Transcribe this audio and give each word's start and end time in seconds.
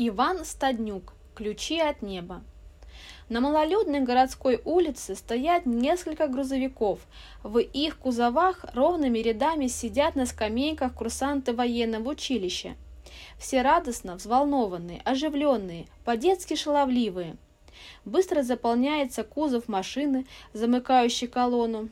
Иван 0.00 0.44
Стаднюк. 0.44 1.12
Ключи 1.34 1.80
от 1.80 2.02
неба. 2.02 2.44
На 3.28 3.40
малолюдной 3.40 3.98
городской 4.02 4.62
улице 4.64 5.16
стоят 5.16 5.66
несколько 5.66 6.28
грузовиков. 6.28 7.00
В 7.42 7.58
их 7.58 7.98
кузовах 7.98 8.64
ровными 8.74 9.18
рядами 9.18 9.66
сидят 9.66 10.14
на 10.14 10.26
скамейках 10.26 10.94
курсанты 10.94 11.52
военного 11.52 12.10
училища. 12.10 12.76
Все 13.40 13.62
радостно, 13.62 14.14
взволнованные, 14.14 15.00
оживленные, 15.04 15.88
по-детски 16.04 16.54
шаловливые. 16.54 17.36
Быстро 18.04 18.44
заполняется 18.44 19.24
кузов 19.24 19.66
машины, 19.66 20.26
замыкающей 20.52 21.26
колонну. 21.26 21.88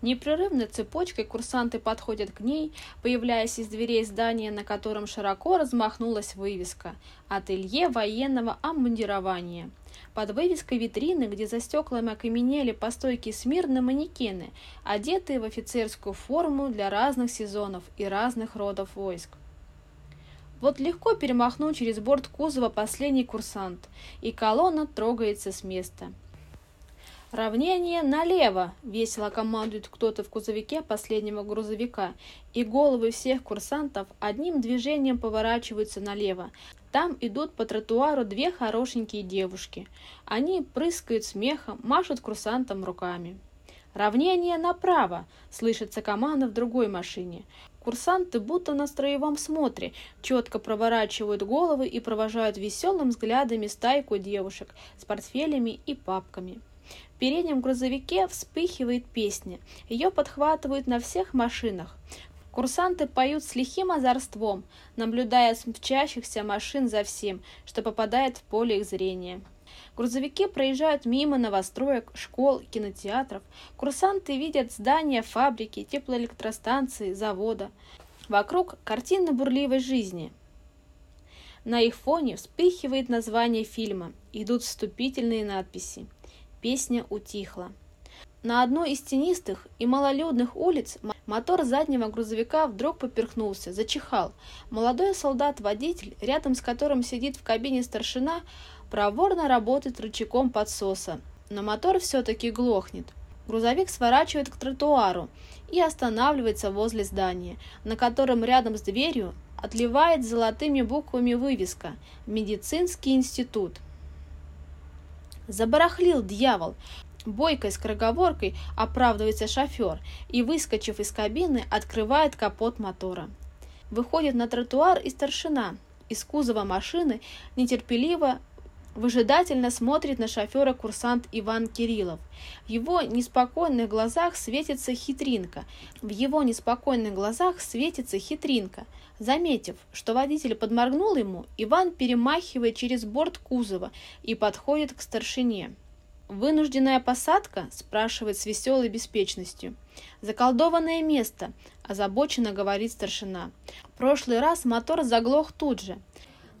Непрерывной 0.00 0.66
цепочкой 0.66 1.24
курсанты 1.24 1.80
подходят 1.80 2.30
к 2.30 2.40
ней, 2.40 2.72
появляясь 3.02 3.58
из 3.58 3.66
дверей 3.66 4.04
здания, 4.04 4.52
на 4.52 4.62
котором 4.62 5.08
широко 5.08 5.58
размахнулась 5.58 6.36
вывеска 6.36 6.94
«Ателье 7.28 7.88
военного 7.88 8.58
обмундирования». 8.62 9.70
Под 10.14 10.30
вывеской 10.30 10.78
витрины, 10.78 11.24
где 11.24 11.48
за 11.48 11.58
стеклами 11.58 12.12
окаменели 12.12 12.70
по 12.70 12.92
стойке 12.92 13.32
смирно 13.32 13.82
манекены, 13.82 14.50
одетые 14.84 15.40
в 15.40 15.44
офицерскую 15.44 16.12
форму 16.12 16.68
для 16.68 16.90
разных 16.90 17.30
сезонов 17.30 17.82
и 17.96 18.04
разных 18.04 18.54
родов 18.54 18.90
войск. 18.94 19.30
Вот 20.60 20.78
легко 20.78 21.14
перемахнул 21.14 21.72
через 21.72 21.98
борт 21.98 22.28
кузова 22.28 22.68
последний 22.68 23.24
курсант, 23.24 23.88
и 24.22 24.30
колонна 24.30 24.86
трогается 24.86 25.50
с 25.50 25.64
места– 25.64 26.12
«Равнение 27.30 28.02
налево!»– 28.02 28.72
весело 28.82 29.28
командует 29.28 29.88
кто-то 29.88 30.24
в 30.24 30.30
кузовике 30.30 30.80
последнего 30.80 31.42
грузовика, 31.42 32.14
и 32.54 32.64
головы 32.64 33.10
всех 33.10 33.42
курсантов 33.42 34.08
одним 34.18 34.62
движением 34.62 35.18
поворачиваются 35.18 36.00
налево. 36.00 36.50
Там 36.90 37.18
идут 37.20 37.52
по 37.52 37.66
тротуару 37.66 38.24
две 38.24 38.50
хорошенькие 38.50 39.22
девушки. 39.22 39.86
Они 40.24 40.62
прыскают 40.62 41.22
смехом, 41.22 41.78
машут 41.82 42.20
курсантам 42.20 42.82
руками. 42.82 43.38
«Равнение 43.92 44.56
направо!»– 44.56 45.26
слышится 45.50 46.00
команда 46.00 46.46
в 46.46 46.54
другой 46.54 46.88
машине. 46.88 47.44
Курсанты 47.80 48.40
будто 48.40 48.72
на 48.72 48.86
строевом 48.86 49.36
смотре 49.36 49.92
четко 50.22 50.58
проворачивают 50.58 51.42
головы 51.42 51.88
и 51.88 52.00
провожают 52.00 52.56
веселым 52.56 53.10
взглядами 53.10 53.66
стайку 53.66 54.16
девушек 54.16 54.74
с 54.96 55.04
портфелями 55.04 55.80
и 55.84 55.94
папками. 55.94 56.60
В 57.14 57.18
переднем 57.18 57.60
грузовике 57.60 58.28
вспыхивает 58.28 59.04
песня. 59.06 59.58
Ее 59.88 60.10
подхватывают 60.10 60.86
на 60.86 61.00
всех 61.00 61.34
машинах. 61.34 61.96
Курсанты 62.52 63.06
поют 63.06 63.44
с 63.44 63.54
лихим 63.54 63.92
озорством, 63.92 64.64
наблюдая 64.96 65.54
с 65.54 65.66
мчащихся 65.66 66.42
машин 66.42 66.88
за 66.88 67.04
всем, 67.04 67.40
что 67.64 67.82
попадает 67.82 68.38
в 68.38 68.42
поле 68.42 68.78
их 68.78 68.84
зрения. 68.84 69.40
Грузовики 69.96 70.46
проезжают 70.46 71.04
мимо 71.04 71.38
новостроек, 71.38 72.10
школ, 72.14 72.62
кинотеатров. 72.70 73.42
Курсанты 73.76 74.38
видят 74.38 74.72
здания, 74.72 75.22
фабрики, 75.22 75.84
теплоэлектростанции, 75.84 77.12
завода. 77.12 77.70
Вокруг 78.28 78.76
картина 78.84 79.32
бурливой 79.32 79.78
жизни. 79.78 80.32
На 81.64 81.80
их 81.80 81.94
фоне 81.94 82.36
вспыхивает 82.36 83.08
название 83.08 83.64
фильма, 83.64 84.12
идут 84.32 84.62
вступительные 84.62 85.44
надписи. 85.44 86.06
Песня 86.60 87.06
утихла. 87.08 87.70
На 88.42 88.64
одной 88.64 88.92
из 88.92 89.00
тенистых 89.00 89.68
и 89.78 89.86
малолюдных 89.86 90.56
улиц 90.56 90.98
мотор 91.26 91.64
заднего 91.64 92.08
грузовика 92.08 92.66
вдруг 92.66 92.98
поперхнулся, 92.98 93.72
зачихал. 93.72 94.32
Молодой 94.70 95.14
солдат-водитель, 95.14 96.16
рядом 96.20 96.56
с 96.56 96.60
которым 96.60 97.04
сидит 97.04 97.36
в 97.36 97.44
кабине 97.44 97.84
старшина, 97.84 98.40
проворно 98.90 99.46
работает 99.46 100.00
рычагом 100.00 100.50
подсоса. 100.50 101.20
Но 101.48 101.62
мотор 101.62 102.00
все-таки 102.00 102.50
глохнет. 102.50 103.06
Грузовик 103.46 103.88
сворачивает 103.88 104.48
к 104.48 104.56
тротуару 104.56 105.28
и 105.70 105.80
останавливается 105.80 106.72
возле 106.72 107.04
здания, 107.04 107.56
на 107.84 107.94
котором 107.94 108.42
рядом 108.42 108.76
с 108.76 108.82
дверью 108.82 109.32
отливает 109.56 110.26
золотыми 110.26 110.82
буквами 110.82 111.34
вывеска 111.34 111.96
«Медицинский 112.26 113.14
институт». 113.14 113.78
Забарахлил 115.48 116.22
дьявол. 116.22 116.74
Бойкой 117.24 117.72
скороговоркой 117.72 118.54
оправдывается 118.76 119.48
шофер 119.48 119.98
и, 120.28 120.42
выскочив 120.42 121.00
из 121.00 121.10
кабины, 121.10 121.64
открывает 121.70 122.36
капот 122.36 122.78
мотора. 122.78 123.28
Выходит 123.90 124.34
на 124.34 124.46
тротуар 124.46 124.98
и 124.98 125.10
старшина. 125.10 125.76
Из 126.08 126.22
кузова 126.24 126.64
машины 126.64 127.20
нетерпеливо 127.56 128.38
выжидательно 128.94 129.70
смотрит 129.70 130.18
на 130.18 130.28
шофера 130.28 130.72
курсант 130.72 131.26
Иван 131.32 131.68
Кириллов. 131.68 132.20
В 132.66 132.70
его 132.70 133.00
неспокойных 133.00 133.88
глазах 133.88 134.36
светится 134.36 134.94
хитринка. 134.94 135.64
В 136.02 136.08
его 136.08 136.42
неспокойных 136.42 137.14
глазах 137.14 137.60
светится 137.60 138.18
хитринка. 138.18 138.86
Заметив, 139.18 139.76
что 139.92 140.14
водитель 140.14 140.54
подморгнул 140.54 141.16
ему, 141.16 141.46
Иван 141.56 141.90
перемахивает 141.90 142.76
через 142.76 143.04
борт 143.04 143.38
кузова 143.38 143.90
и 144.22 144.34
подходит 144.34 144.92
к 144.92 145.00
старшине. 145.00 145.74
«Вынужденная 146.28 147.00
посадка?»– 147.00 147.68
спрашивает 147.72 148.36
с 148.36 148.44
веселой 148.44 148.90
беспечностью. 148.90 149.74
«Заколдованное 150.20 151.02
место»,– 151.02 151.52
озабоченно 151.82 152.52
говорит 152.52 152.92
старшина. 152.92 153.50
«В 153.84 153.98
прошлый 153.98 154.38
раз 154.38 154.66
мотор 154.66 155.04
заглох 155.04 155.52
тут 155.52 155.80
же. 155.80 155.98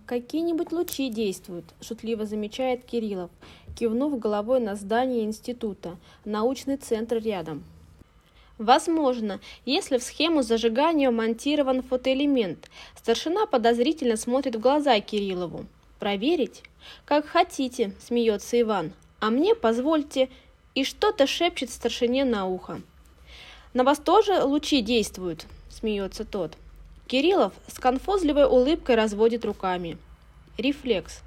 «Какие-нибудь 0.08 0.72
лучи 0.72 1.10
действуют»,– 1.10 1.66
шутливо 1.82 2.24
замечает 2.24 2.82
Кириллов, 2.82 3.30
кивнув 3.78 4.18
головой 4.18 4.58
на 4.58 4.74
здание 4.74 5.24
института, 5.24 5.98
научный 6.24 6.78
центр 6.78 7.18
рядом. 7.18 7.62
Возможно, 8.56 9.38
если 9.66 9.98
в 9.98 10.02
схему 10.02 10.40
зажигания 10.40 11.10
монтирован 11.10 11.82
фотоэлемент. 11.82 12.70
Старшина 12.96 13.44
подозрительно 13.44 14.16
смотрит 14.16 14.56
в 14.56 14.60
глаза 14.60 14.98
Кириллову. 15.00 15.66
Проверить? 15.98 16.62
Как 17.04 17.26
хотите, 17.26 17.92
смеется 18.00 18.58
Иван. 18.58 18.94
А 19.20 19.28
мне 19.28 19.54
позвольте. 19.54 20.30
И 20.74 20.84
что-то 20.84 21.26
шепчет 21.26 21.68
старшине 21.68 22.24
на 22.24 22.46
ухо. 22.46 22.80
На 23.74 23.84
вас 23.84 23.98
тоже 23.98 24.42
лучи 24.42 24.80
действуют, 24.80 25.44
смеется 25.68 26.24
тот. 26.24 26.56
Кириллов 27.08 27.54
с 27.66 27.78
конфузливой 27.78 28.44
улыбкой 28.44 28.94
разводит 28.94 29.46
руками. 29.46 29.96
Рефлекс. 30.58 31.22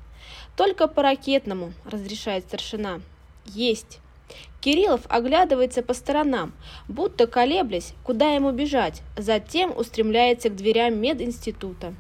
Только 0.55 0.87
по 0.87 1.01
ракетному, 1.01 1.73
разрешает 1.85 2.43
старшина. 2.43 3.01
Есть. 3.45 3.99
Кириллов 4.61 5.01
оглядывается 5.09 5.81
по 5.81 5.95
сторонам, 5.95 6.53
будто 6.87 7.25
колеблясь, 7.25 7.93
куда 8.03 8.35
ему 8.35 8.51
бежать, 8.51 9.01
затем 9.17 9.75
устремляется 9.75 10.49
к 10.49 10.55
дверям 10.55 10.99
мединститута. 11.01 11.95